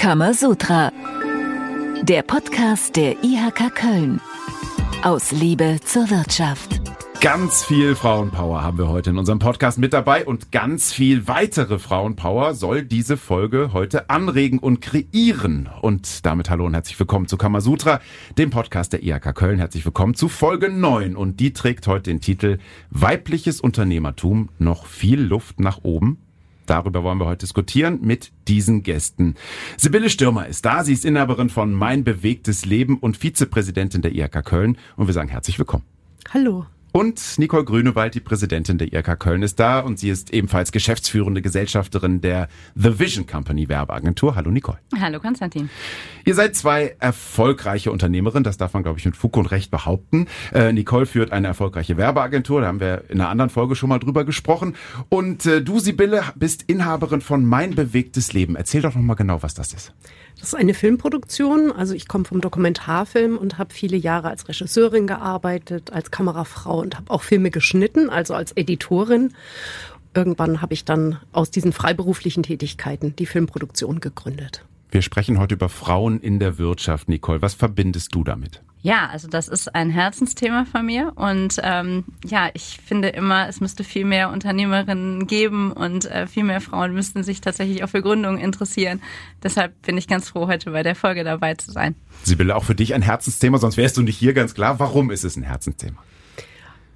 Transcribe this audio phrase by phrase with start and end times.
[0.00, 0.90] Kamasutra.
[2.04, 4.18] Der Podcast der IHK Köln.
[5.02, 6.80] Aus Liebe zur Wirtschaft.
[7.20, 11.78] Ganz viel Frauenpower haben wir heute in unserem Podcast mit dabei und ganz viel weitere
[11.78, 15.68] Frauenpower soll diese Folge heute anregen und kreieren.
[15.82, 18.00] Und damit hallo und herzlich willkommen zu Kamasutra,
[18.38, 19.58] dem Podcast der IHK Köln.
[19.58, 22.56] Herzlich willkommen zu Folge 9 und die trägt heute den Titel
[22.88, 26.29] Weibliches Unternehmertum, noch viel Luft nach oben.
[26.70, 29.34] Darüber wollen wir heute diskutieren mit diesen Gästen.
[29.76, 30.84] Sibylle Stürmer ist da.
[30.84, 34.78] Sie ist Inhaberin von Mein bewegtes Leben und Vizepräsidentin der IHK Köln.
[34.94, 35.82] Und wir sagen herzlich willkommen.
[36.32, 36.66] Hallo.
[36.92, 41.40] Und Nicole Grünewald, die Präsidentin der IRK Köln, ist da und sie ist ebenfalls geschäftsführende
[41.40, 44.34] Gesellschafterin der The Vision Company Werbeagentur.
[44.34, 44.78] Hallo Nicole.
[44.98, 45.70] Hallo Konstantin.
[46.24, 50.26] Ihr seid zwei erfolgreiche Unternehmerinnen, das darf man, glaube ich, mit Fug und Recht behaupten.
[50.52, 54.00] Äh, Nicole führt eine erfolgreiche Werbeagentur, da haben wir in einer anderen Folge schon mal
[54.00, 54.74] drüber gesprochen.
[55.08, 58.56] Und äh, du, Sibylle, bist Inhaberin von Mein bewegtes Leben.
[58.56, 59.92] Erzähl doch noch mal genau, was das ist.
[60.40, 61.70] Das ist eine Filmproduktion.
[61.70, 66.96] Also ich komme vom Dokumentarfilm und habe viele Jahre als Regisseurin gearbeitet, als Kamerafrau und
[66.96, 69.34] habe auch Filme geschnitten, also als Editorin.
[70.14, 74.64] Irgendwann habe ich dann aus diesen freiberuflichen Tätigkeiten die Filmproduktion gegründet.
[74.90, 77.08] Wir sprechen heute über Frauen in der Wirtschaft.
[77.08, 78.62] Nicole, was verbindest du damit?
[78.82, 83.60] Ja, also das ist ein Herzensthema von mir und ähm, ja, ich finde immer, es
[83.60, 88.00] müsste viel mehr Unternehmerinnen geben und äh, viel mehr Frauen müssten sich tatsächlich auch für
[88.00, 89.02] Gründungen interessieren.
[89.42, 91.94] Deshalb bin ich ganz froh, heute bei der Folge dabei zu sein.
[92.22, 94.78] Sibylle, auch für dich ein Herzensthema, sonst wärst du nicht hier ganz klar.
[94.78, 95.98] Warum ist es ein Herzensthema?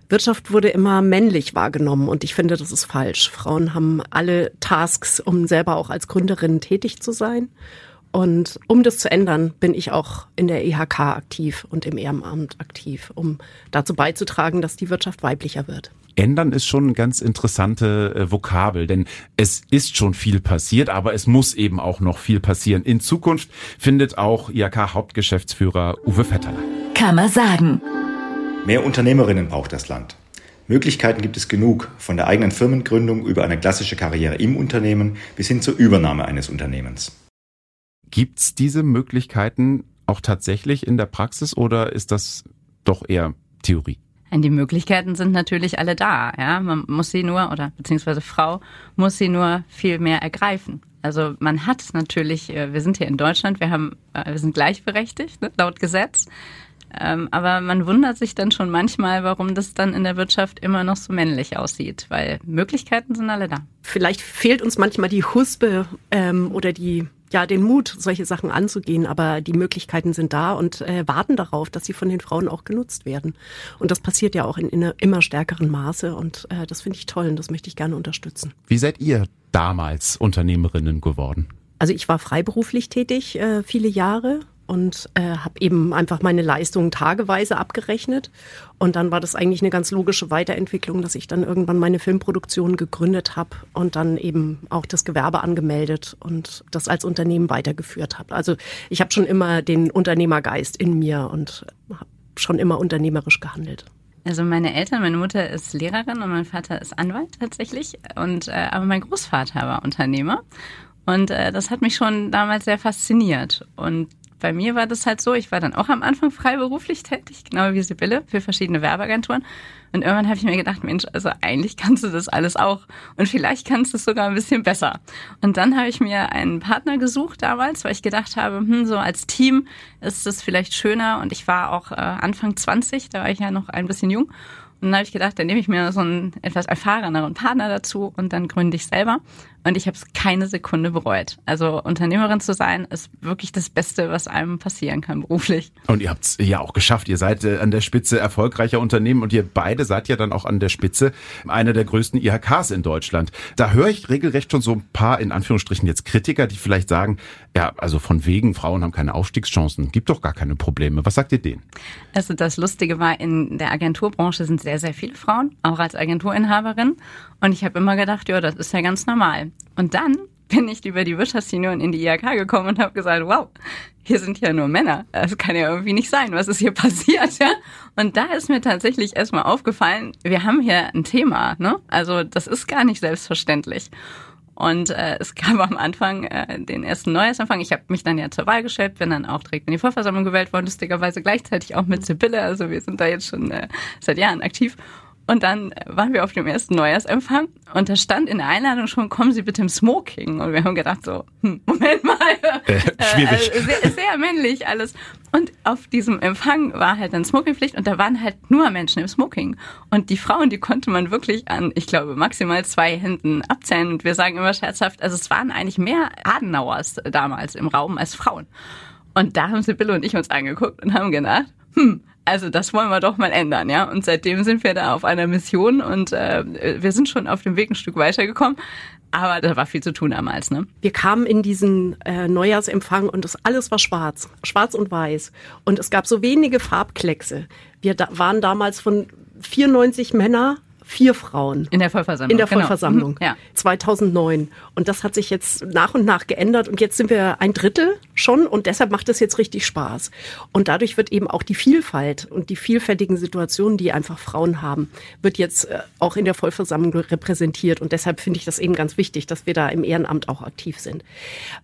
[0.08, 3.30] Wirtschaft wurde immer männlich wahrgenommen und ich finde, das ist falsch.
[3.30, 7.50] Frauen haben alle Tasks, um selber auch als Gründerin tätig zu sein.
[8.14, 12.60] Und um das zu ändern, bin ich auch in der EHK aktiv und im Ehrenamt
[12.60, 13.38] aktiv, um
[13.72, 15.90] dazu beizutragen, dass die Wirtschaft weiblicher wird.
[16.14, 21.12] Ändern ist schon eine ganz interessante äh, Vokabel, denn es ist schon viel passiert, aber
[21.12, 22.84] es muss eben auch noch viel passieren.
[22.84, 23.48] In Zukunft
[23.80, 26.62] findet auch IHK-Hauptgeschäftsführer Uwe Vetterler.
[26.94, 27.82] Kann man sagen.
[28.64, 30.14] Mehr Unternehmerinnen braucht das Land.
[30.68, 35.48] Möglichkeiten gibt es genug, von der eigenen Firmengründung über eine klassische Karriere im Unternehmen bis
[35.48, 37.10] hin zur Übernahme eines Unternehmens.
[38.14, 42.44] Gibt's diese Möglichkeiten auch tatsächlich in der Praxis oder ist das
[42.84, 43.98] doch eher Theorie?
[44.32, 46.32] Die Möglichkeiten sind natürlich alle da.
[46.38, 48.60] Ja, man muss sie nur oder beziehungsweise Frau
[48.94, 50.80] muss sie nur viel mehr ergreifen.
[51.02, 54.54] Also man hat natürlich, äh, wir sind hier in Deutschland, wir haben, äh, wir sind
[54.54, 56.26] gleichberechtigt ne, laut Gesetz.
[56.96, 60.84] Ähm, aber man wundert sich dann schon manchmal, warum das dann in der Wirtschaft immer
[60.84, 63.56] noch so männlich aussieht, weil Möglichkeiten sind alle da.
[63.82, 69.06] Vielleicht fehlt uns manchmal die Huspe ähm, oder die ja den Mut, solche Sachen anzugehen,
[69.06, 72.64] aber die Möglichkeiten sind da und äh, warten darauf, dass sie von den Frauen auch
[72.64, 73.34] genutzt werden.
[73.78, 77.06] Und das passiert ja auch in, in immer stärkeren Maße und äh, das finde ich
[77.06, 78.54] toll und das möchte ich gerne unterstützen.
[78.66, 81.48] Wie seid ihr damals Unternehmerinnen geworden?
[81.78, 86.90] Also ich war freiberuflich tätig äh, viele Jahre und äh, habe eben einfach meine Leistungen
[86.90, 88.30] tageweise abgerechnet.
[88.78, 92.76] Und dann war das eigentlich eine ganz logische Weiterentwicklung, dass ich dann irgendwann meine Filmproduktion
[92.76, 98.34] gegründet habe und dann eben auch das Gewerbe angemeldet und das als Unternehmen weitergeführt habe.
[98.34, 98.56] Also
[98.90, 103.84] ich habe schon immer den Unternehmergeist in mir und habe schon immer unternehmerisch gehandelt.
[104.26, 107.98] Also meine Eltern, meine Mutter ist Lehrerin und mein Vater ist Anwalt tatsächlich.
[108.16, 110.42] Und äh, aber mein Großvater war Unternehmer.
[111.04, 113.66] Und äh, das hat mich schon damals sehr fasziniert.
[113.76, 114.08] Und
[114.44, 117.72] bei mir war das halt so, ich war dann auch am Anfang freiberuflich tätig, genau
[117.72, 119.42] wie Sibylle, für verschiedene Werbeagenturen.
[119.94, 122.82] Und irgendwann habe ich mir gedacht, Mensch, also eigentlich kannst du das alles auch.
[123.16, 125.00] Und vielleicht kannst du es sogar ein bisschen besser.
[125.40, 128.98] Und dann habe ich mir einen Partner gesucht damals, weil ich gedacht habe, hm, so
[128.98, 129.66] als Team
[130.02, 131.20] ist es vielleicht schöner.
[131.22, 134.30] Und ich war auch äh, Anfang 20, da war ich ja noch ein bisschen jung.
[134.80, 138.12] Und dann habe ich gedacht, dann nehme ich mir so einen etwas erfahreneren Partner dazu
[138.16, 139.20] und dann gründe ich selber.
[139.66, 141.38] Und ich habe es keine Sekunde bereut.
[141.46, 145.72] Also Unternehmerin zu sein, ist wirklich das Beste, was einem passieren kann beruflich.
[145.86, 147.08] Und ihr habt es ja auch geschafft.
[147.08, 150.44] Ihr seid äh, an der Spitze erfolgreicher Unternehmen und ihr beide seid ja dann auch
[150.44, 151.12] an der Spitze
[151.48, 153.32] einer der größten IHKs in Deutschland.
[153.56, 157.16] Da höre ich regelrecht schon so ein paar, in Anführungsstrichen jetzt Kritiker, die vielleicht sagen,
[157.56, 161.06] ja, also von wegen, Frauen haben keine Aufstiegschancen, gibt doch gar keine Probleme.
[161.06, 161.62] Was sagt ihr denen?
[162.14, 166.96] Also das Lustige war, in der Agenturbranche sind sehr, sehr viele Frauen, auch als Agenturinhaberin.
[167.40, 169.50] Und ich habe immer gedacht, ja, das ist ja ganz normal.
[169.76, 170.16] Und dann
[170.48, 173.48] bin ich über die Wirtschaftsunion in die IHK gekommen und habe gesagt, wow,
[174.02, 175.06] hier sind ja nur Männer.
[175.12, 176.32] Das kann ja irgendwie nicht sein.
[176.32, 177.38] Was ist hier passiert?
[177.38, 177.50] Ja?
[177.96, 181.56] Und da ist mir tatsächlich erstmal aufgefallen, wir haben hier ein Thema.
[181.58, 181.80] Ne?
[181.88, 183.90] Also das ist gar nicht selbstverständlich.
[184.54, 187.60] Und äh, es gab am Anfang äh, den ersten Neuesanfang.
[187.60, 190.24] Ich habe mich dann ja zur Wahl gestellt, bin dann auch direkt in die Vorversammlung
[190.24, 192.42] gewählt worden, lustigerweise gleichzeitig auch mit Sibylle.
[192.42, 193.68] Also wir sind da jetzt schon äh,
[194.00, 194.76] seit Jahren aktiv.
[195.26, 199.08] Und dann waren wir auf dem ersten Neujahrsempfang und da stand in der Einladung schon,
[199.08, 200.40] kommen Sie bitte im Smoking.
[200.40, 202.14] Und wir haben gedacht so, hm, Moment mal.
[202.66, 203.54] Äh, schwierig.
[203.54, 204.94] Äh, sehr, sehr männlich alles.
[205.32, 209.08] Und auf diesem Empfang war halt dann Smokingpflicht und da waren halt nur Menschen im
[209.08, 209.56] Smoking.
[209.90, 213.88] Und die Frauen, die konnte man wirklich an, ich glaube, maximal zwei Händen abzählen.
[213.88, 218.14] Und wir sagen immer scherzhaft, also es waren eigentlich mehr Adenauers damals im Raum als
[218.14, 218.46] Frauen.
[219.14, 222.88] Und da haben Sibylle und ich uns angeguckt und haben gedacht, hm, also das wollen
[222.88, 223.90] wir doch mal ändern, ja.
[223.90, 227.56] Und seitdem sind wir da auf einer Mission und äh, wir sind schon auf dem
[227.56, 228.56] Weg ein Stück weitergekommen.
[229.10, 230.66] Aber da war viel zu tun damals, ne?
[230.80, 235.30] Wir kamen in diesen äh, Neujahrsempfang und das alles war schwarz, schwarz und weiß.
[235.64, 237.46] Und es gab so wenige Farbkleckse.
[237.80, 239.06] Wir da waren damals von
[239.40, 241.66] 94 Männer vier Frauen.
[241.70, 242.30] In der Vollversammlung.
[242.30, 243.14] In der Vollversammlung.
[243.16, 243.32] Genau.
[243.32, 243.36] Mhm.
[243.38, 243.54] Ja.
[243.54, 244.48] 2009.
[244.74, 246.68] Und das hat sich jetzt nach und nach geändert.
[246.68, 248.46] Und jetzt sind wir ein Drittel schon.
[248.46, 250.10] Und deshalb macht es jetzt richtig Spaß.
[250.52, 254.90] Und dadurch wird eben auch die Vielfalt und die vielfältigen Situationen, die einfach Frauen haben,
[255.22, 257.80] wird jetzt äh, auch in der Vollversammlung repräsentiert.
[257.80, 260.78] Und deshalb finde ich das eben ganz wichtig, dass wir da im Ehrenamt auch aktiv
[260.78, 261.02] sind.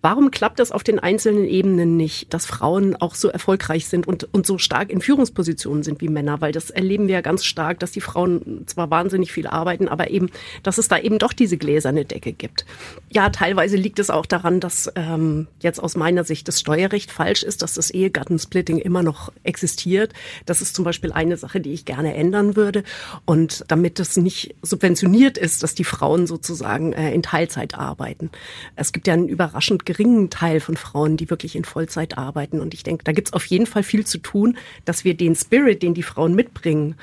[0.01, 4.27] Warum klappt das auf den einzelnen Ebenen nicht, dass Frauen auch so erfolgreich sind und,
[4.33, 6.41] und so stark in Führungspositionen sind wie Männer?
[6.41, 10.09] Weil das erleben wir ja ganz stark, dass die Frauen zwar wahnsinnig viel arbeiten, aber
[10.09, 10.29] eben,
[10.63, 12.65] dass es da eben doch diese gläserne Decke gibt.
[13.09, 17.43] Ja, teilweise liegt es auch daran, dass ähm, jetzt aus meiner Sicht das Steuerrecht falsch
[17.43, 20.13] ist, dass das Ehegattensplitting immer noch existiert.
[20.45, 22.83] Das ist zum Beispiel eine Sache, die ich gerne ändern würde.
[23.25, 28.29] Und damit das nicht subventioniert ist, dass die Frauen sozusagen äh, in Teilzeit arbeiten.
[28.75, 32.59] Es gibt ja einen überraschend geringen Teil von Frauen, die wirklich in Vollzeit arbeiten.
[32.59, 35.35] Und ich denke, da gibt es auf jeden Fall viel zu tun, dass wir den
[35.35, 36.95] Spirit, den die Frauen mitbringen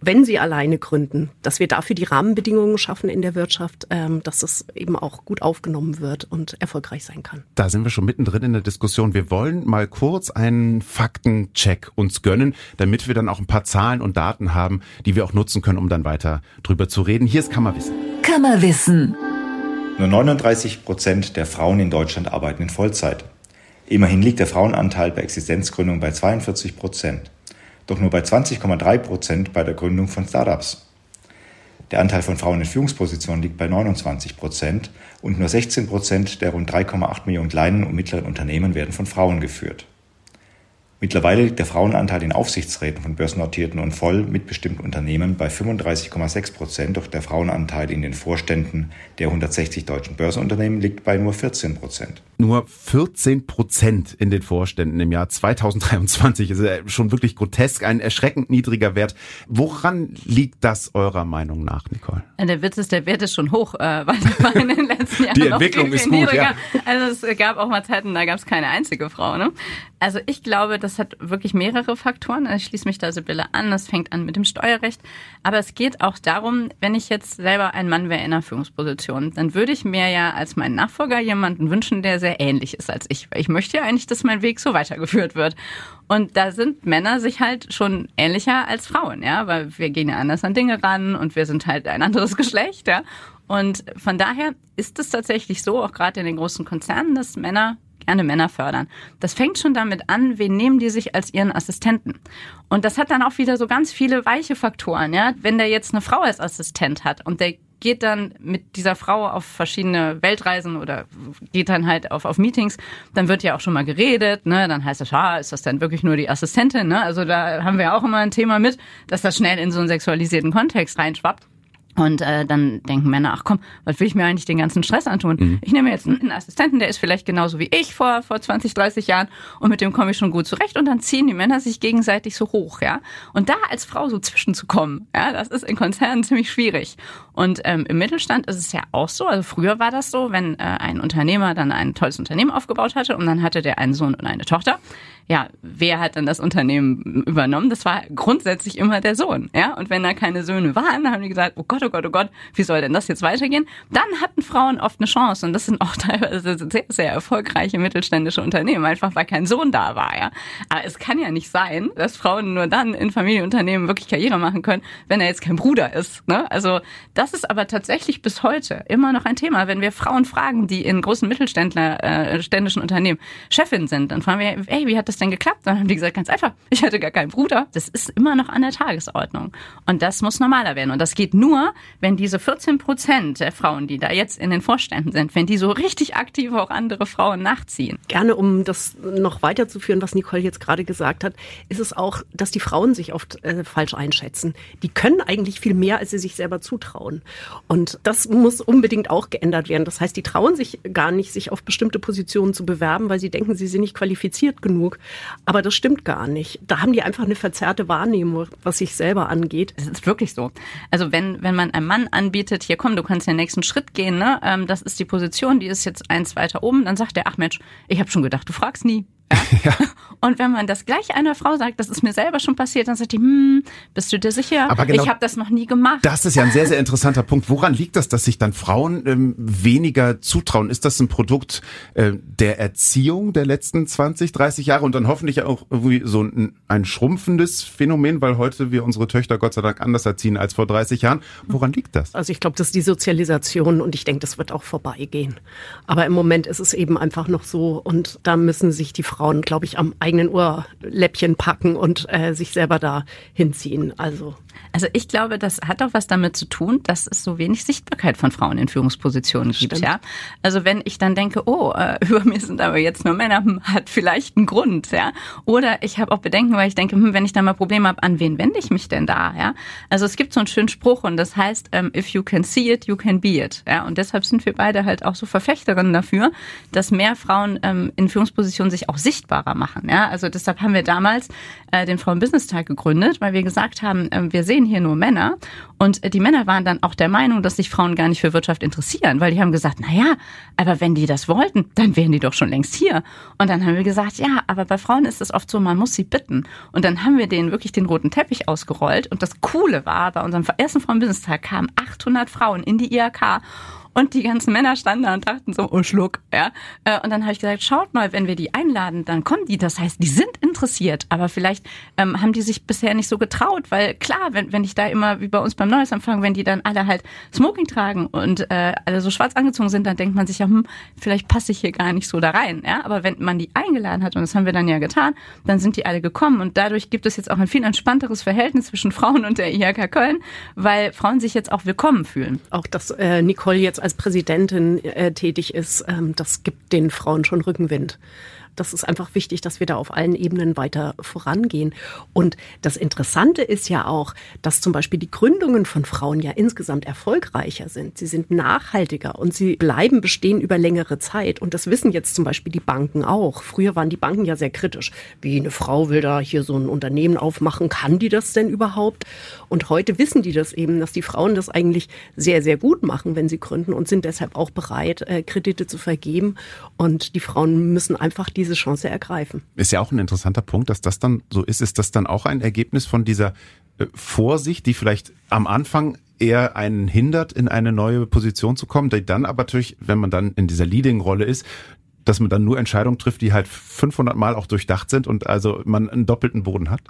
[0.00, 4.40] wenn sie alleine gründen, dass wir dafür die Rahmenbedingungen schaffen in der Wirtschaft, ähm, dass
[4.40, 7.44] das eben auch gut aufgenommen wird und erfolgreich sein kann.
[7.54, 9.14] Da sind wir schon mittendrin in der Diskussion.
[9.14, 14.02] Wir wollen mal kurz einen Faktencheck uns gönnen, damit wir dann auch ein paar Zahlen
[14.02, 17.26] und Daten haben, die wir auch nutzen können, um dann weiter drüber zu reden.
[17.26, 17.94] Hier ist Kammerwissen.
[18.22, 19.16] Kammerwissen.
[19.98, 23.24] Nur 39 Prozent der Frauen in Deutschland arbeiten in Vollzeit.
[23.86, 27.30] Immerhin liegt der Frauenanteil bei Existenzgründung bei 42 Prozent
[27.86, 30.86] doch nur bei 20,3 Prozent bei der Gründung von Startups.
[31.90, 34.90] Der Anteil von Frauen in Führungspositionen liegt bei 29 Prozent
[35.22, 39.40] und nur 16 Prozent der rund 3,8 Millionen kleinen und mittleren Unternehmen werden von Frauen
[39.40, 39.86] geführt.
[40.98, 46.96] Mittlerweile liegt der Frauenanteil in Aufsichtsräten von börsennotierten und voll mitbestimmten Unternehmen bei 35,6 Prozent,
[46.96, 52.22] doch der Frauenanteil in den Vorständen der 160 deutschen Börsenunternehmen liegt bei nur 14 Prozent.
[52.38, 58.48] Nur 14 Prozent in den Vorständen im Jahr 2023 ist schon wirklich grotesk, ein erschreckend
[58.48, 59.14] niedriger Wert.
[59.48, 62.24] Woran liegt das eurer Meinung nach, Nicole?
[62.40, 65.34] Der Witz ist, der Wert ist schon hoch, äh, weil war in den letzten Jahren
[65.34, 66.54] Die Entwicklung viel, viel ist gut, niedriger.
[66.72, 66.80] ja.
[66.86, 69.36] Also es gab auch mal Zeiten, da gab es keine einzige Frau.
[69.36, 69.52] Ne?
[69.98, 72.46] Also ich glaube, das hat wirklich mehrere Faktoren.
[72.54, 73.70] Ich schließe mich da Sibylle an.
[73.70, 75.00] Das fängt an mit dem Steuerrecht.
[75.42, 79.32] Aber es geht auch darum, wenn ich jetzt selber ein Mann wäre in einer Führungsposition,
[79.32, 83.06] dann würde ich mir ja als meinen Nachfolger jemanden wünschen, der sehr ähnlich ist als
[83.08, 83.30] ich.
[83.30, 85.56] Weil ich möchte ja eigentlich, dass mein Weg so weitergeführt wird.
[86.08, 90.18] Und da sind Männer sich halt schon ähnlicher als Frauen, ja, weil wir gehen ja
[90.18, 93.02] anders an Dinge ran und wir sind halt ein anderes Geschlecht, ja.
[93.48, 97.76] Und von daher ist es tatsächlich so, auch gerade in den großen Konzernen, dass Männer
[98.06, 98.88] gerne Männer fördern.
[99.20, 102.14] Das fängt schon damit an, wen nehmen die sich als ihren Assistenten?
[102.68, 105.34] Und das hat dann auch wieder so ganz viele weiche Faktoren, ja.
[105.40, 109.28] Wenn der jetzt eine Frau als Assistent hat und der geht dann mit dieser Frau
[109.28, 111.04] auf verschiedene Weltreisen oder
[111.52, 112.78] geht dann halt auf, auf Meetings,
[113.14, 114.66] dann wird ja auch schon mal geredet, ne?
[114.66, 117.02] Dann heißt es, ah, ist das denn wirklich nur die Assistentin, ne?
[117.02, 118.78] Also da haben wir auch immer ein Thema mit,
[119.08, 121.46] dass das schnell in so einen sexualisierten Kontext reinschwappt.
[121.96, 125.06] Und äh, dann denken Männer, ach komm, was will ich mir eigentlich den ganzen Stress
[125.06, 125.36] antun?
[125.38, 125.58] Mhm.
[125.62, 129.06] Ich nehme jetzt einen Assistenten, der ist vielleicht genauso wie ich vor, vor 20, 30
[129.06, 129.28] Jahren
[129.60, 130.78] und mit dem komme ich schon gut zurecht.
[130.78, 133.00] Und dann ziehen die Männer sich gegenseitig so hoch, ja.
[133.32, 136.96] Und da als Frau so zwischenzukommen, ja, das ist in Konzernen ziemlich schwierig.
[137.32, 140.58] Und ähm, im Mittelstand ist es ja auch so, also früher war das so, wenn
[140.58, 144.14] äh, ein Unternehmer dann ein tolles Unternehmen aufgebaut hatte und dann hatte der einen Sohn
[144.14, 144.78] und eine Tochter,
[145.28, 147.68] ja, wer hat dann das Unternehmen übernommen?
[147.68, 149.74] Das war grundsätzlich immer der Sohn, ja.
[149.74, 152.30] Und wenn da keine Söhne waren, haben die gesagt, oh Gott, oh Gott, oh Gott,
[152.54, 153.66] wie soll denn das jetzt weitergehen?
[153.90, 158.42] Dann hatten Frauen oft eine Chance und das sind auch teilweise sehr, sehr erfolgreiche mittelständische
[158.42, 160.30] Unternehmen, einfach weil kein Sohn da war, ja.
[160.68, 164.62] Aber es kann ja nicht sein, dass Frauen nur dann in Familienunternehmen wirklich Karriere machen
[164.62, 166.50] können, wenn er jetzt kein Bruder ist, ne?
[166.50, 166.80] Also
[167.14, 169.68] das ist aber tatsächlich bis heute immer noch ein Thema.
[169.68, 172.40] Wenn wir Frauen fragen, die in großen Mittelständler, äh,
[172.76, 173.18] Unternehmen
[173.50, 175.60] Chefin sind, dann fragen wir, ey, wie hat das denn geklappt?
[175.64, 177.66] Dann haben die gesagt, ganz einfach, ich hatte gar keinen Bruder.
[177.72, 179.52] Das ist immer noch an der Tagesordnung.
[179.86, 180.90] Und das muss normaler werden.
[180.90, 184.60] Und das geht nur, wenn diese 14 Prozent der Frauen, die da jetzt in den
[184.60, 187.98] Vorständen sind, wenn die so richtig aktiv auch andere Frauen nachziehen.
[188.08, 191.34] Gerne, um das noch weiterzuführen, was Nicole jetzt gerade gesagt hat,
[191.68, 194.54] ist es auch, dass die Frauen sich oft äh, falsch einschätzen.
[194.82, 197.22] Die können eigentlich viel mehr, als sie sich selber zutrauen.
[197.68, 199.84] Und das muss unbedingt auch geändert werden.
[199.84, 203.30] Das heißt, die trauen sich gar nicht, sich auf bestimmte Positionen zu bewerben, weil sie
[203.30, 204.98] denken, sie sind nicht qualifiziert genug.
[205.44, 206.60] Aber das stimmt gar nicht.
[206.66, 209.74] Da haben die einfach eine verzerrte Wahrnehmung, was sich selber angeht.
[209.76, 210.50] Es ist wirklich so.
[210.90, 214.18] Also wenn, wenn man einem Mann anbietet, hier komm, du kannst den nächsten Schritt gehen,
[214.18, 214.40] ne?
[214.42, 217.36] Ähm, das ist die Position, die ist jetzt eins weiter oben, dann sagt er, ach
[217.36, 217.58] Mensch,
[217.88, 219.06] ich habe schon gedacht, du fragst nie.
[219.64, 219.74] Ja?
[220.20, 222.96] Und wenn man das gleich einer Frau sagt, das ist mir selber schon passiert, dann
[222.96, 223.62] sagt die, hm,
[223.94, 224.70] bist du dir sicher?
[224.70, 226.00] Aber genau ich habe das noch nie gemacht.
[226.02, 227.50] Das ist ja ein sehr, sehr interessanter Punkt.
[227.50, 230.70] Woran liegt das, dass sich dann Frauen ähm, weniger zutrauen?
[230.70, 231.62] Ist das ein Produkt
[231.94, 236.56] äh, der Erziehung der letzten 20, 30 Jahre und dann hoffentlich auch irgendwie so ein,
[236.66, 240.66] ein schrumpfendes Phänomen, weil heute wir unsere Töchter Gott sei Dank anders erziehen als vor
[240.66, 241.20] 30 Jahren?
[241.46, 242.14] Woran liegt das?
[242.14, 245.36] Also ich glaube, das ist die Sozialisation und ich denke, das wird auch vorbeigehen.
[245.86, 249.15] Aber im Moment ist es eben einfach noch so und da müssen sich die Frauen
[249.16, 253.98] Frauen, glaube ich, am eigenen Ohrläppchen packen und äh, sich selber da hinziehen.
[253.98, 254.34] Also
[254.72, 258.16] also ich glaube, das hat auch was damit zu tun, dass es so wenig Sichtbarkeit
[258.16, 259.78] von Frauen in Führungspositionen gibt.
[259.78, 260.00] Ja,
[260.42, 263.62] also wenn ich dann denke, oh, äh, über mir sind aber jetzt nur Männer, hm,
[263.62, 264.90] hat vielleicht einen Grund.
[264.90, 265.12] Ja,
[265.44, 268.02] oder ich habe auch Bedenken, weil ich denke, hm, wenn ich da mal Probleme habe,
[268.02, 269.34] an wen wende ich mich denn da?
[269.36, 269.54] Ja,
[269.90, 272.70] also es gibt so einen schönen Spruch und das heißt, ähm, if you can see
[272.72, 273.62] it, you can be it.
[273.66, 276.32] Ja, und deshalb sind wir beide halt auch so Verfechterinnen dafür,
[276.72, 279.88] dass mehr Frauen ähm, in Führungspositionen sich auch sichtbarer machen.
[279.88, 281.28] Ja, also deshalb haben wir damals
[281.72, 285.36] äh, den Frauen-Business-Tag gegründet, weil wir gesagt haben, äh, wir sehen hier nur Männer.
[285.78, 288.62] Und die Männer waren dann auch der Meinung, dass sich Frauen gar nicht für Wirtschaft
[288.62, 290.16] interessieren, weil die haben gesagt, na ja,
[290.56, 293.02] aber wenn die das wollten, dann wären die doch schon längst hier.
[293.36, 295.94] Und dann haben wir gesagt, ja, aber bei Frauen ist es oft so, man muss
[295.94, 296.44] sie bitten.
[296.72, 299.08] Und dann haben wir denen wirklich den roten Teppich ausgerollt.
[299.08, 303.42] Und das Coole war, bei unserem ersten Frauen-Business-Tag kamen 800 Frauen in die IHK
[303.96, 306.52] und die ganzen Männer standen da und dachten so, oh Schluck, ja.
[306.84, 309.56] Äh, und dann habe ich gesagt, schaut mal, wenn wir die einladen, dann kommen die.
[309.56, 313.70] Das heißt, die sind interessiert, aber vielleicht ähm, haben die sich bisher nicht so getraut,
[313.70, 316.60] weil klar, wenn, wenn ich da immer, wie bei uns beim Neuesempfang, wenn die dann
[316.62, 320.40] alle halt Smoking tragen und äh, alle so schwarz angezogen sind, dann denkt man sich
[320.40, 320.66] ja, hm,
[321.00, 322.84] vielleicht passe ich hier gar nicht so da rein, ja.
[322.84, 325.14] Aber wenn man die eingeladen hat, und das haben wir dann ja getan,
[325.46, 328.66] dann sind die alle gekommen und dadurch gibt es jetzt auch ein viel entspannteres Verhältnis
[328.66, 330.18] zwischen Frauen und der IHK Köln,
[330.54, 332.40] weil Frauen sich jetzt auch willkommen fühlen.
[332.50, 337.24] Auch dass äh, Nicole jetzt als Präsidentin äh, tätig ist, ähm, das gibt den Frauen
[337.24, 338.00] schon Rückenwind
[338.56, 341.74] das ist einfach wichtig, dass wir da auf allen Ebenen weiter vorangehen.
[342.12, 346.86] Und das Interessante ist ja auch, dass zum Beispiel die Gründungen von Frauen ja insgesamt
[346.86, 347.98] erfolgreicher sind.
[347.98, 351.40] Sie sind nachhaltiger und sie bleiben bestehen über längere Zeit.
[351.40, 353.42] Und das wissen jetzt zum Beispiel die Banken auch.
[353.42, 354.92] Früher waren die Banken ja sehr kritisch.
[355.20, 359.04] Wie eine Frau will da hier so ein Unternehmen aufmachen, kann die das denn überhaupt?
[359.48, 363.16] Und heute wissen die das eben, dass die Frauen das eigentlich sehr, sehr gut machen,
[363.16, 366.36] wenn sie gründen und sind deshalb auch bereit, äh, Kredite zu vergeben.
[366.76, 369.42] Und die Frauen müssen einfach diese diese Chance ergreifen.
[369.56, 371.60] Ist ja auch ein interessanter Punkt, dass das dann so ist.
[371.60, 373.34] Ist das dann auch ein Ergebnis von dieser
[373.78, 378.90] äh, Vorsicht, die vielleicht am Anfang eher einen hindert, in eine neue Position zu kommen,
[378.90, 381.44] die dann aber natürlich, wenn man dann in dieser Leading-Rolle ist,
[382.06, 385.60] dass man dann nur Entscheidungen trifft, die halt 500 Mal auch durchdacht sind und also
[385.64, 386.80] man einen doppelten Boden hat?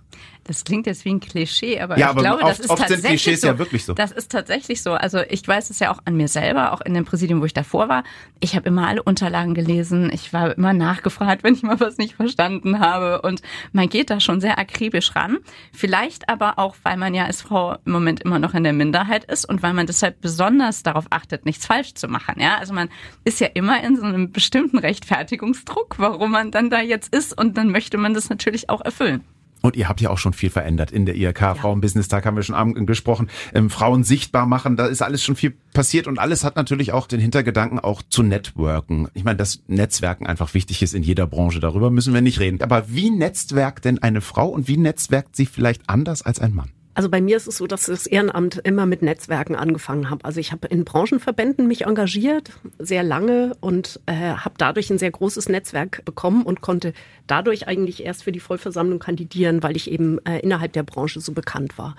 [0.44, 2.82] Das klingt jetzt wie ein Klischee, aber ja, ich aber glaube, oft, das ist oft
[2.82, 3.46] tatsächlich sind Klischees so.
[3.48, 3.94] ja wirklich so.
[3.94, 4.92] Das ist tatsächlich so.
[4.92, 7.54] Also ich weiß es ja auch an mir selber, auch in dem Präsidium, wo ich
[7.54, 8.04] davor war.
[8.38, 10.10] Ich habe immer alle Unterlagen gelesen.
[10.12, 13.22] Ich war immer nachgefragt, wenn ich mal was nicht verstanden habe.
[13.22, 13.42] Und
[13.72, 15.38] man geht da schon sehr akribisch ran.
[15.72, 19.24] Vielleicht aber auch, weil man ja als Frau im Moment immer noch in der Minderheit
[19.24, 22.40] ist und weil man deshalb besonders darauf achtet, nichts falsch zu machen.
[22.40, 22.88] Ja, also man
[23.24, 27.36] ist ja immer in so einem bestimmten Rechtfertigungsdruck Druck, warum man dann da jetzt ist
[27.36, 29.22] und dann möchte man das natürlich auch erfüllen.
[29.62, 31.40] Und ihr habt ja auch schon viel verändert in der IRK.
[31.40, 31.54] Ja.
[31.54, 33.28] Frauen-Business-Tag haben wir schon gesprochen.
[33.54, 37.06] Ähm, Frauen sichtbar machen, da ist alles schon viel passiert und alles hat natürlich auch
[37.06, 39.08] den Hintergedanken, auch zu networken.
[39.14, 41.58] Ich meine, dass Netzwerken einfach wichtig ist in jeder Branche.
[41.58, 42.62] Darüber müssen wir nicht reden.
[42.62, 46.70] Aber wie netzwerkt denn eine Frau und wie netzwerkt sie vielleicht anders als ein Mann?
[46.96, 50.24] Also bei mir ist es so, dass das Ehrenamt immer mit Netzwerken angefangen habe.
[50.24, 55.10] Also ich habe in Branchenverbänden mich engagiert, sehr lange und äh, habe dadurch ein sehr
[55.10, 56.94] großes Netzwerk bekommen und konnte
[57.26, 61.32] dadurch eigentlich erst für die Vollversammlung kandidieren, weil ich eben äh, innerhalb der Branche so
[61.32, 61.96] bekannt war.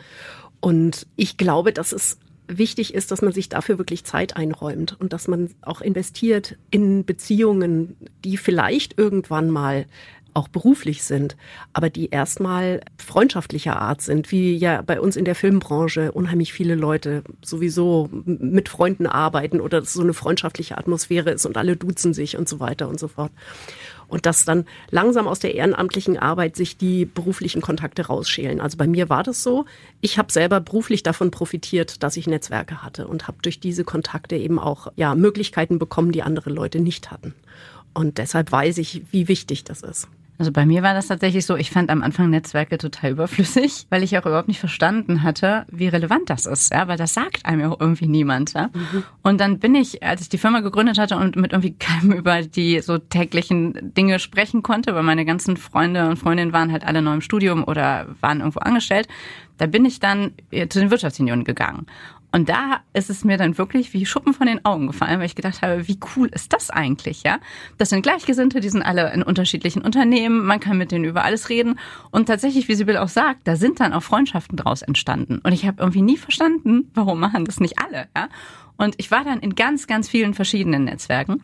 [0.62, 5.14] Und ich glaube, dass es wichtig ist, dass man sich dafür wirklich Zeit einräumt und
[5.14, 9.86] dass man auch investiert in Beziehungen, die vielleicht irgendwann mal
[10.38, 11.36] auch beruflich sind,
[11.74, 16.76] aber die erstmal freundschaftlicher Art sind, wie ja bei uns in der Filmbranche unheimlich viele
[16.76, 22.38] Leute sowieso mit Freunden arbeiten oder so eine freundschaftliche Atmosphäre ist und alle duzen sich
[22.38, 23.32] und so weiter und so fort.
[24.08, 28.62] Und dass dann langsam aus der ehrenamtlichen Arbeit sich die beruflichen Kontakte rausschälen.
[28.62, 29.66] Also bei mir war das so.
[30.00, 34.38] Ich habe selber beruflich davon profitiert, dass ich Netzwerke hatte und habe durch diese Kontakte
[34.38, 37.34] eben auch ja, Möglichkeiten bekommen, die andere Leute nicht hatten.
[37.94, 40.08] Und deshalb weiß ich, wie wichtig das ist.
[40.40, 44.04] Also bei mir war das tatsächlich so, ich fand am Anfang Netzwerke total überflüssig, weil
[44.04, 47.62] ich auch überhaupt nicht verstanden hatte, wie relevant das ist, ja, weil das sagt einem
[47.62, 48.70] ja auch irgendwie niemand, ja.
[48.74, 49.04] Mhm.
[49.24, 52.44] Und dann bin ich, als ich die Firma gegründet hatte und mit irgendwie keinem über
[52.44, 57.02] die so täglichen Dinge sprechen konnte, weil meine ganzen Freunde und Freundinnen waren halt alle
[57.02, 59.08] neu im Studium oder waren irgendwo angestellt,
[59.58, 61.88] da bin ich dann zu den Wirtschaftsunionen gegangen.
[62.32, 65.36] Und da ist es mir dann wirklich wie Schuppen von den Augen gefallen, weil ich
[65.36, 67.40] gedacht habe, wie cool ist das eigentlich, ja?
[67.78, 71.50] Das sind Gleichgesinnte, die sind alle in unterschiedlichen Unternehmen, man kann mit denen über alles
[71.50, 71.80] reden.
[72.12, 75.40] Und tatsächlich, wie Sibyl auch sagt, da sind dann auch Freundschaften draus entstanden.
[75.40, 78.28] Und ich habe irgendwie nie verstanden, warum machen das nicht alle, ja?
[78.78, 81.44] Und ich war dann in ganz, ganz vielen verschiedenen Netzwerken.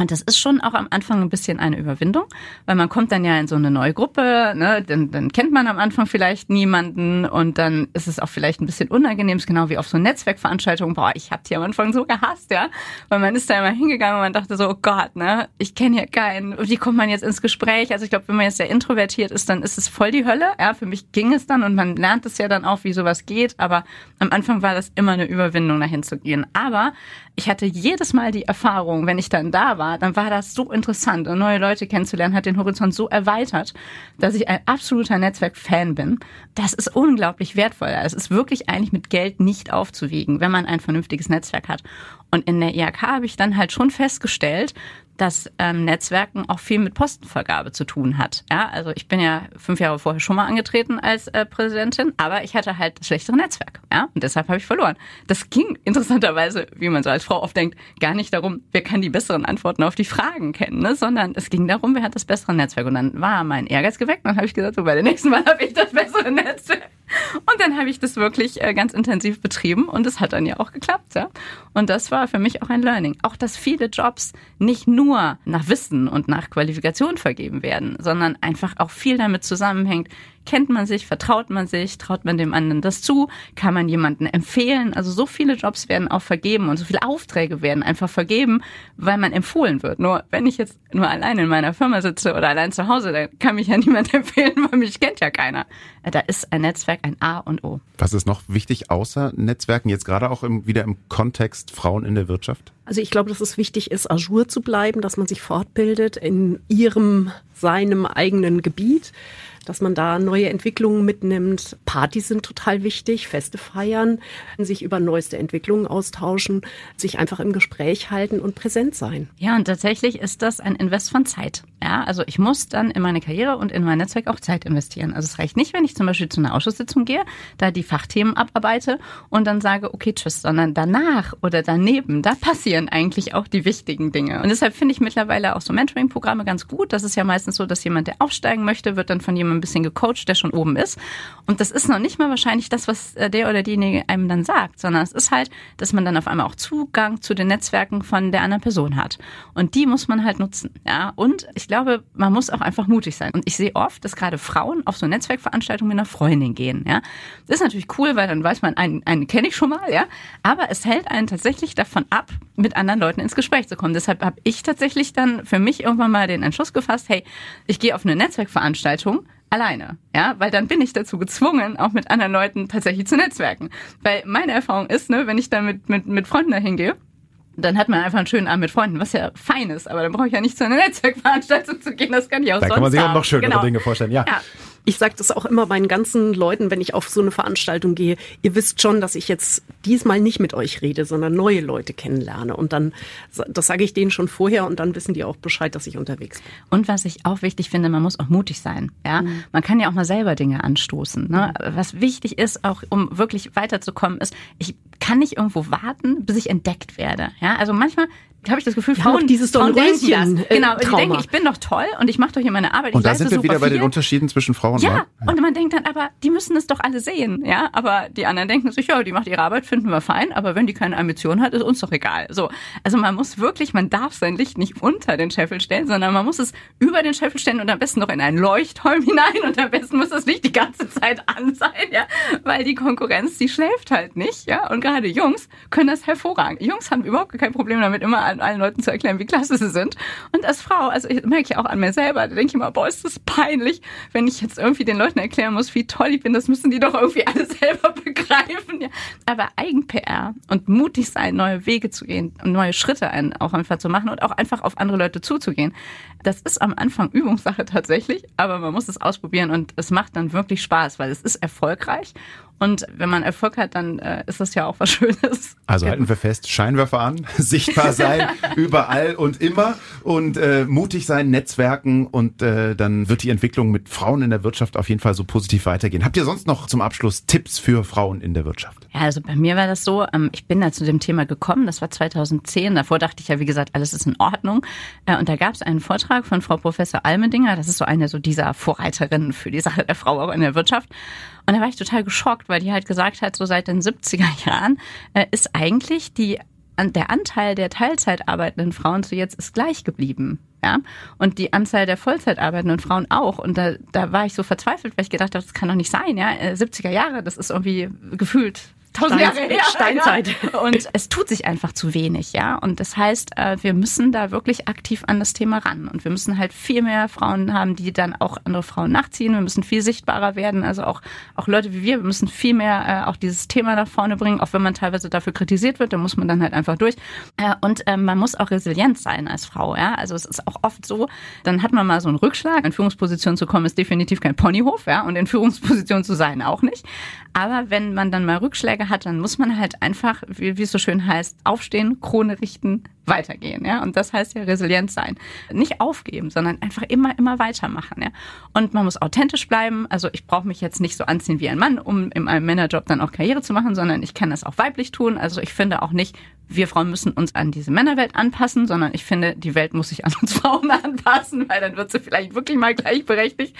[0.00, 2.24] Und das ist schon auch am Anfang ein bisschen eine Überwindung,
[2.66, 4.82] weil man kommt dann ja in so eine neue Gruppe, ne?
[4.86, 8.66] dann, dann kennt man am Anfang vielleicht niemanden und dann ist es auch vielleicht ein
[8.66, 10.94] bisschen unangenehm, genau wie auf so Netzwerkveranstaltungen.
[10.94, 12.68] Boah, ich hab die am Anfang so gehasst, ja,
[13.08, 15.96] weil man ist da immer hingegangen und man dachte so, oh Gott, ne, ich kenne
[15.96, 16.56] hier keinen.
[16.58, 17.92] Wie kommt man jetzt ins Gespräch?
[17.92, 20.52] Also ich glaube, wenn man jetzt sehr introvertiert ist, dann ist es voll die Hölle.
[20.60, 23.26] Ja, für mich ging es dann und man lernt es ja dann auch, wie sowas
[23.26, 23.54] geht.
[23.58, 23.84] Aber
[24.20, 26.46] am Anfang war das immer eine Überwindung, dahin zu gehen.
[26.52, 26.92] Aber
[27.38, 30.70] ich hatte jedes Mal die Erfahrung, wenn ich dann da war, dann war das so
[30.70, 33.72] interessant und neue Leute kennenzulernen, hat den Horizont so erweitert,
[34.18, 36.18] dass ich ein absoluter Netzwerk-Fan bin.
[36.54, 37.88] Das ist unglaublich wertvoll.
[37.88, 41.82] Es ist wirklich eigentlich mit Geld nicht aufzuwiegen, wenn man ein vernünftiges Netzwerk hat.
[42.30, 44.74] Und in der IHK habe ich dann halt schon festgestellt,
[45.18, 48.44] dass ähm, Netzwerken auch viel mit Postenvergabe zu tun hat.
[48.50, 52.44] Ja, also ich bin ja fünf Jahre vorher schon mal angetreten als äh, Präsidentin, aber
[52.44, 53.80] ich hatte halt das schlechtere Netzwerk.
[53.92, 54.96] Ja, und deshalb habe ich verloren.
[55.26, 59.02] Das ging interessanterweise, wie man so als Frau oft denkt, gar nicht darum, wer kann
[59.02, 60.94] die besseren Antworten auf die Fragen kennen, ne?
[60.94, 62.86] sondern es ging darum, wer hat das bessere Netzwerk.
[62.86, 65.30] Und dann war mein Ehrgeiz geweckt und dann habe ich gesagt, so bei der nächsten
[65.30, 66.90] Mal habe ich das bessere Netzwerk.
[67.34, 70.60] Und dann habe ich das wirklich äh, ganz intensiv betrieben und es hat dann ja
[70.60, 71.14] auch geklappt.
[71.14, 71.30] Ja?
[71.74, 73.16] Und das war für mich auch ein Learning.
[73.22, 78.74] Auch, dass viele Jobs nicht nur nach Wissen und nach Qualifikation vergeben werden, sondern einfach
[78.78, 80.08] auch viel damit zusammenhängt,
[80.48, 84.24] kennt man sich, vertraut man sich, traut man dem anderen das zu, kann man jemanden
[84.24, 84.94] empfehlen.
[84.94, 88.62] Also so viele Jobs werden auch vergeben und so viele Aufträge werden einfach vergeben,
[88.96, 89.98] weil man empfohlen wird.
[89.98, 93.38] Nur wenn ich jetzt nur allein in meiner Firma sitze oder allein zu Hause, dann
[93.38, 95.66] kann mich ja niemand empfehlen, weil mich kennt ja keiner.
[96.02, 97.80] Da ist ein Netzwerk ein A und O.
[97.98, 102.14] Was ist noch wichtig außer Netzwerken, jetzt gerade auch im, wieder im Kontext Frauen in
[102.14, 102.72] der Wirtschaft?
[102.86, 106.60] Also ich glaube, dass es wichtig ist, ajour zu bleiben, dass man sich fortbildet in
[106.68, 109.12] ihrem, seinem eigenen Gebiet
[109.68, 111.76] dass man da neue Entwicklungen mitnimmt.
[111.84, 114.18] Partys sind total wichtig, Feste feiern,
[114.56, 116.62] sich über neueste Entwicklungen austauschen,
[116.96, 119.28] sich einfach im Gespräch halten und präsent sein.
[119.38, 121.62] Ja, und tatsächlich ist das ein Invest von Zeit.
[121.82, 125.14] Ja, also ich muss dann in meine Karriere und in mein Netzwerk auch Zeit investieren.
[125.14, 127.24] Also es reicht nicht, wenn ich zum Beispiel zu einer Ausschusssitzung gehe,
[127.56, 132.88] da die Fachthemen abarbeite und dann sage, okay, tschüss, sondern danach oder daneben, da passieren
[132.88, 134.42] eigentlich auch die wichtigen Dinge.
[134.42, 136.92] Und deshalb finde ich mittlerweile auch so Mentoring-Programme ganz gut.
[136.92, 139.60] Das ist ja meistens so, dass jemand, der aufsteigen möchte, wird dann von jemandem ein
[139.60, 140.98] bisschen gecoacht, der schon oben ist.
[141.46, 144.44] Und das ist noch nicht mal wahrscheinlich das, was äh, der oder diejenige einem dann
[144.44, 148.02] sagt, sondern es ist halt, dass man dann auf einmal auch Zugang zu den Netzwerken
[148.02, 149.18] von der anderen Person hat.
[149.54, 150.70] Und die muss man halt nutzen.
[150.86, 153.32] Ja, und ich glaube, man muss auch einfach mutig sein.
[153.32, 156.84] Und ich sehe oft, dass gerade Frauen auf so Netzwerkveranstaltungen mit einer Freundin gehen.
[156.86, 157.00] Ja,
[157.46, 159.90] das ist natürlich cool, weil dann weiß man, einen, einen kenne ich schon mal.
[159.90, 160.04] Ja,
[160.42, 163.94] aber es hält einen tatsächlich davon ab, mit anderen Leuten ins Gespräch zu kommen.
[163.94, 167.24] Deshalb habe ich tatsächlich dann für mich irgendwann mal den Entschluss gefasst, hey,
[167.66, 172.10] ich gehe auf eine Netzwerkveranstaltung, alleine, ja, weil dann bin ich dazu gezwungen, auch mit
[172.10, 173.70] anderen Leuten tatsächlich zu netzwerken.
[174.02, 176.96] Weil meine Erfahrung ist, ne, wenn ich dann mit, mit, mit Freunden dahin gehe,
[177.56, 180.12] dann hat man einfach einen schönen Abend mit Freunden, was ja fein ist, aber dann
[180.12, 182.70] brauche ich ja nicht zu einer Netzwerkveranstaltung zu gehen, das kann ich auch da sonst
[182.70, 183.10] Da kann man sich haben.
[183.10, 183.62] auch noch schönere genau.
[183.62, 184.24] Dinge vorstellen, ja.
[184.26, 184.40] ja.
[184.84, 188.16] Ich sage das auch immer meinen ganzen Leuten, wenn ich auf so eine Veranstaltung gehe.
[188.42, 192.56] Ihr wisst schon, dass ich jetzt diesmal nicht mit euch rede, sondern neue Leute kennenlerne.
[192.56, 192.92] Und dann,
[193.48, 196.40] das sage ich denen schon vorher und dann wissen die auch Bescheid, dass ich unterwegs
[196.40, 196.50] bin.
[196.70, 198.90] Und was ich auch wichtig finde, man muss auch mutig sein.
[199.04, 199.44] Ja, mhm.
[199.52, 201.30] man kann ja auch mal selber Dinge anstoßen.
[201.30, 201.52] Ne?
[201.60, 206.50] Was wichtig ist, auch um wirklich weiterzukommen, ist, ich kann nicht irgendwo warten, bis ich
[206.50, 207.30] entdeckt werde.
[207.40, 208.06] Ja, also manchmal
[208.50, 210.46] habe ich das Gefühl, Die Frauen, dieses Frauen denken das.
[210.50, 210.96] äh, Genau, die Trauma.
[210.98, 212.94] denken, ich bin doch toll und ich mache doch hier meine Arbeit.
[212.94, 213.76] Und da sind wir wieder bei viel.
[213.78, 215.28] den Unterschieden zwischen Frau und Ja, Mann.
[215.34, 217.68] und man denkt dann aber, die müssen es doch alle sehen, ja.
[217.72, 220.66] Aber die anderen denken sich, ja, die macht ihre Arbeit, finden wir fein, aber wenn
[220.66, 222.26] die keine Ambition hat, ist uns doch egal.
[222.30, 222.48] So.
[222.84, 226.24] Also man muss wirklich, man darf sein Licht nicht unter den Scheffel stellen, sondern man
[226.24, 229.58] muss es über den Scheffel stellen und am besten noch in einen Leuchtturm hinein und
[229.58, 232.06] am besten muss das Licht die ganze Zeit an sein, ja.
[232.44, 234.70] Weil die Konkurrenz, die schläft halt nicht, ja.
[234.70, 236.62] Und gerade Jungs können das hervorragend.
[236.62, 239.70] Jungs haben überhaupt kein Problem damit, immer an allen Leuten zu erklären, wie klasse sie
[239.70, 239.96] sind.
[240.32, 242.70] Und als Frau, also ich merke ja auch an mir selber, da denke ich immer,
[242.70, 243.80] boah, ist das peinlich,
[244.12, 246.80] wenn ich jetzt irgendwie den Leuten erklären muss, wie toll ich bin, das müssen die
[246.80, 248.80] doch irgendwie alle selber begreifen.
[248.80, 248.88] Ja.
[249.26, 253.78] Aber Eigen-PR und mutig sein, neue Wege zu gehen und neue Schritte ein, auch einfach
[253.78, 255.74] zu machen und auch einfach auf andere Leute zuzugehen,
[256.22, 260.32] das ist am Anfang Übungssache tatsächlich, aber man muss es ausprobieren und es macht dann
[260.32, 262.14] wirklich Spaß, weil es ist erfolgreich.
[262.58, 265.56] Und wenn man Erfolg hat, dann äh, ist das ja auch was Schönes.
[265.66, 271.30] Also halten wir fest, Scheinwerfer an, sichtbar sein, überall und immer und äh, mutig sein,
[271.30, 275.14] Netzwerken und äh, dann wird die Entwicklung mit Frauen in der Wirtschaft auf jeden Fall
[275.14, 276.04] so positiv weitergehen.
[276.04, 278.86] Habt ihr sonst noch zum Abschluss Tipps für Frauen in der Wirtschaft?
[278.92, 281.66] Ja, also bei mir war das so, ähm, ich bin da zu dem Thema gekommen,
[281.66, 282.74] das war 2010.
[282.74, 284.64] Davor dachte ich ja, wie gesagt, alles ist in Ordnung.
[285.06, 288.08] Äh, Und da gab es einen Vortrag von Frau Professor Almendinger, das ist so eine
[288.08, 290.88] so dieser Vorreiterinnen für die Sache der Frau auch in der Wirtschaft.
[291.48, 294.46] Und da war ich total geschockt, weil die halt gesagt hat, so seit den 70er
[294.46, 294.78] Jahren
[295.14, 296.38] äh, ist eigentlich die
[296.80, 300.38] der Anteil der Teilzeit arbeitenden Frauen zu jetzt ist gleich geblieben.
[300.62, 300.78] Ja,
[301.18, 303.38] und die Anzahl der Vollzeit arbeitenden Frauen auch.
[303.38, 305.90] Und da, da war ich so verzweifelt, weil ich gedacht habe, das kann doch nicht
[305.90, 306.32] sein, ja.
[306.32, 308.60] Äh, 70er Jahre, das ist irgendwie gefühlt
[308.92, 309.62] tausend Jahre her.
[309.70, 310.34] Steinzeit.
[310.42, 310.58] Ja.
[310.60, 312.56] Und es tut sich einfach zu wenig, ja.
[312.56, 315.88] Und das heißt, äh, wir müssen da wirklich aktiv an das Thema ran.
[315.88, 319.32] Und wir müssen halt viel mehr Frauen haben, die dann auch andere Frauen nachziehen.
[319.32, 320.64] Wir müssen viel sichtbarer werden.
[320.64, 321.02] Also auch,
[321.34, 324.40] auch Leute wie wir, wir müssen viel mehr äh, auch dieses Thema nach vorne bringen,
[324.40, 326.96] auch wenn man teilweise dafür kritisiert wird, da muss man dann halt einfach durch.
[327.36, 329.94] Äh, Und ähm, man muss auch resilient sein als Frau, ja.
[329.94, 331.08] Also es ist auch oft so,
[331.44, 332.64] dann hat man mal so einen Rückschlag.
[332.64, 335.02] In Führungsposition zu kommen ist definitiv kein Ponyhof, ja.
[335.02, 336.84] Und in Führungsposition zu sein auch nicht.
[337.38, 340.72] Aber wenn man dann mal Rückschläge hat, dann muss man halt einfach, wie, wie es
[340.72, 343.82] so schön heißt, aufstehen, Krone richten, weitergehen, ja.
[343.82, 345.16] Und das heißt ja resilient sein.
[345.52, 348.10] Nicht aufgeben, sondern einfach immer, immer weitermachen, ja.
[348.54, 349.86] Und man muss authentisch bleiben.
[349.90, 352.86] Also ich brauche mich jetzt nicht so anziehen wie ein Mann, um in einem Männerjob
[352.86, 355.18] dann auch Karriere zu machen, sondern ich kann das auch weiblich tun.
[355.18, 356.16] Also ich finde auch nicht,
[356.48, 360.04] wir Frauen müssen uns an diese Männerwelt anpassen, sondern ich finde, die Welt muss sich
[360.04, 363.54] an uns Frauen anpassen, weil dann wird sie vielleicht wirklich mal gleichberechtigt.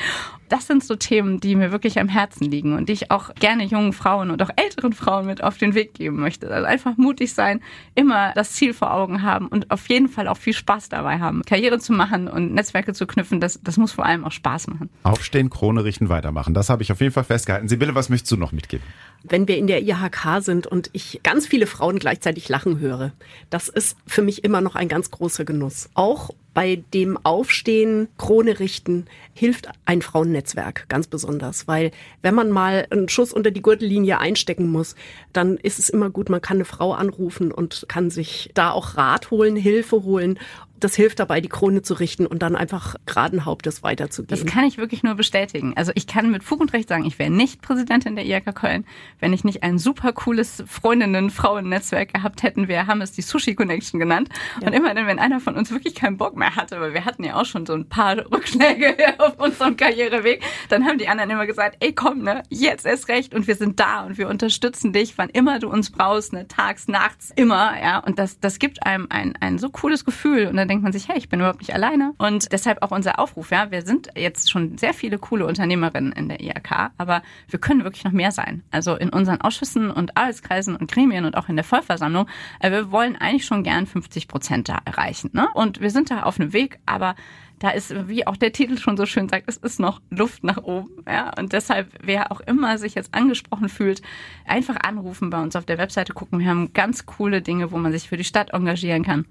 [0.49, 3.65] Das sind so Themen, die mir wirklich am Herzen liegen und die ich auch gerne
[3.65, 6.51] jungen Frauen und auch älteren Frauen mit auf den Weg geben möchte.
[6.51, 7.61] Also einfach mutig sein,
[7.95, 11.43] immer das Ziel vor Augen haben und auf jeden Fall auch viel Spaß dabei haben.
[11.45, 14.91] Karriere zu machen und Netzwerke zu knüpfen, das, das muss vor allem auch Spaß machen.
[15.05, 16.55] Aufstehen, Krone richten, weitermachen.
[16.55, 17.69] Das habe ich auf jeden Fall festgehalten.
[17.69, 18.85] Sibylle, was möchtest du noch mitgeben?
[19.23, 23.13] wenn wir in der IHK sind und ich ganz viele Frauen gleichzeitig lachen höre,
[23.51, 25.91] das ist für mich immer noch ein ganz großer Genuss.
[25.95, 32.85] Auch bei dem Aufstehen, Krone richten, hilft ein Frauennetzwerk ganz besonders, weil wenn man mal
[32.91, 34.97] einen Schuss unter die Gürtellinie einstecken muss,
[35.33, 38.97] dann ist es immer gut, man kann eine Frau anrufen und kann sich da auch
[38.97, 40.37] Rat holen, Hilfe holen.
[40.81, 44.29] Das hilft dabei, die Krone zu richten und dann einfach geraden Hauptes weiterzugehen.
[44.29, 45.75] Das kann ich wirklich nur bestätigen.
[45.77, 48.85] Also ich kann mit Fug und Recht sagen, ich wäre nicht Präsidentin der IHK Köln,
[49.21, 52.69] wenn ich nicht ein super cooles Freundinnen-Frauen-Netzwerk gehabt hätten.
[52.69, 54.29] Wir haben es die Sushi Connection genannt.
[54.61, 57.25] Und immer dann, wenn einer von uns wirklich keinen Bock mehr hatte, weil wir hatten
[57.25, 61.47] ja auch schon so ein paar Rückschläge auf unserem Karriereweg, dann haben die anderen immer
[61.47, 65.19] gesagt, ey komm, ne, jetzt erst recht und wir sind da und wir unterstützen dich,
[65.19, 67.99] wann immer du uns brauchst, ne, tags, nachts, immer, ja.
[67.99, 71.09] Und das, das gibt einem ein, ein so cooles Gefühl und dann denkt man sich,
[71.09, 72.15] hey, ich bin überhaupt nicht alleine.
[72.19, 76.29] Und deshalb auch unser Aufruf, ja, wir sind jetzt schon sehr viele coole Unternehmerinnen in
[76.29, 78.63] der IHK, aber wir können wirklich noch mehr sein.
[78.71, 82.29] Also in unseren Ausschüssen und Arbeitskreisen und Gremien und auch in der Vollversammlung,
[82.61, 85.31] äh, wir wollen eigentlich schon gern 50 Prozent da erreichen.
[85.33, 85.49] Ne?
[85.55, 87.15] Und wir sind da auf einem Weg, aber
[87.59, 90.59] da ist, wie auch der Titel schon so schön sagt, es ist noch Luft nach
[90.59, 90.91] oben.
[91.07, 91.33] Ja?
[91.39, 94.03] Und deshalb, wer auch immer sich jetzt angesprochen fühlt,
[94.47, 96.39] einfach anrufen, bei uns auf der Webseite gucken.
[96.39, 99.27] Wir haben ganz coole Dinge, wo man sich für die Stadt engagieren kann.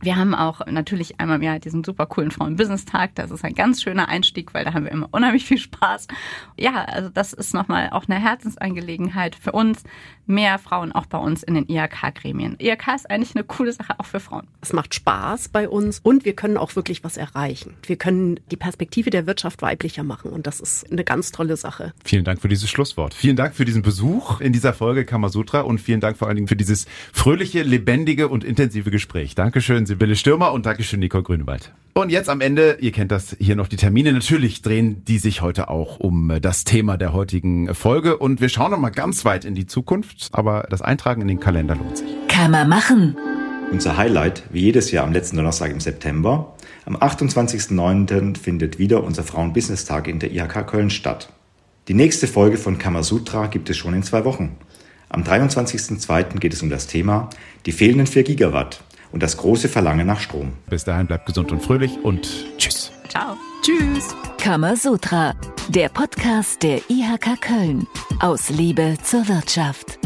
[0.00, 3.14] Wir haben auch natürlich einmal im Jahr diesen super coolen Frauen-Business-Tag.
[3.14, 6.08] Das ist ein ganz schöner Einstieg, weil da haben wir immer unheimlich viel Spaß.
[6.56, 9.82] Ja, also das ist nochmal auch eine Herzensangelegenheit für uns.
[10.28, 12.56] Mehr Frauen auch bei uns in den IHK-Gremien.
[12.58, 14.48] IHK ist eigentlich eine coole Sache auch für Frauen.
[14.60, 17.74] Es macht Spaß bei uns und wir können auch wirklich was erreichen.
[17.84, 21.92] Wir können die Perspektive der Wirtschaft weiblicher machen und das ist eine ganz tolle Sache.
[22.04, 23.14] Vielen Dank für dieses Schlusswort.
[23.14, 26.48] Vielen Dank für diesen Besuch in dieser Folge Kamasutra und vielen Dank vor allen Dingen
[26.48, 29.36] für dieses fröhliche, lebendige und intensive Gespräch.
[29.36, 31.72] Dankeschön, Sibylle Stürmer und Dankeschön, Nicole Grünewald.
[31.94, 35.40] Und jetzt am Ende, ihr kennt das hier noch die Termine, natürlich drehen die sich
[35.40, 39.46] heute auch um das Thema der heutigen Folge und wir schauen noch mal ganz weit
[39.46, 42.08] in die Zukunft, aber das Eintragen in den Kalender lohnt sich.
[42.28, 43.16] Kann man machen.
[43.72, 48.36] Unser Highlight, wie jedes Jahr am letzten Donnerstag im September, am 28.09.
[48.36, 51.30] findet wieder unser Frauen-Business-Tag in der IHK Köln statt.
[51.88, 54.56] Die nächste Folge von Kamasutra gibt es schon in zwei Wochen.
[55.08, 56.38] Am 23.02.
[56.40, 57.30] geht es um das Thema
[57.64, 60.52] die fehlenden 4 Gigawatt und das große Verlangen nach Strom.
[60.68, 62.92] Bis dahin bleibt gesund und fröhlich und tschüss.
[63.08, 63.36] Ciao.
[63.62, 64.14] Tschüss.
[64.38, 65.34] Kamasutra,
[65.68, 67.86] der Podcast der IHK Köln.
[68.20, 69.98] Aus Liebe zur Wirtschaft.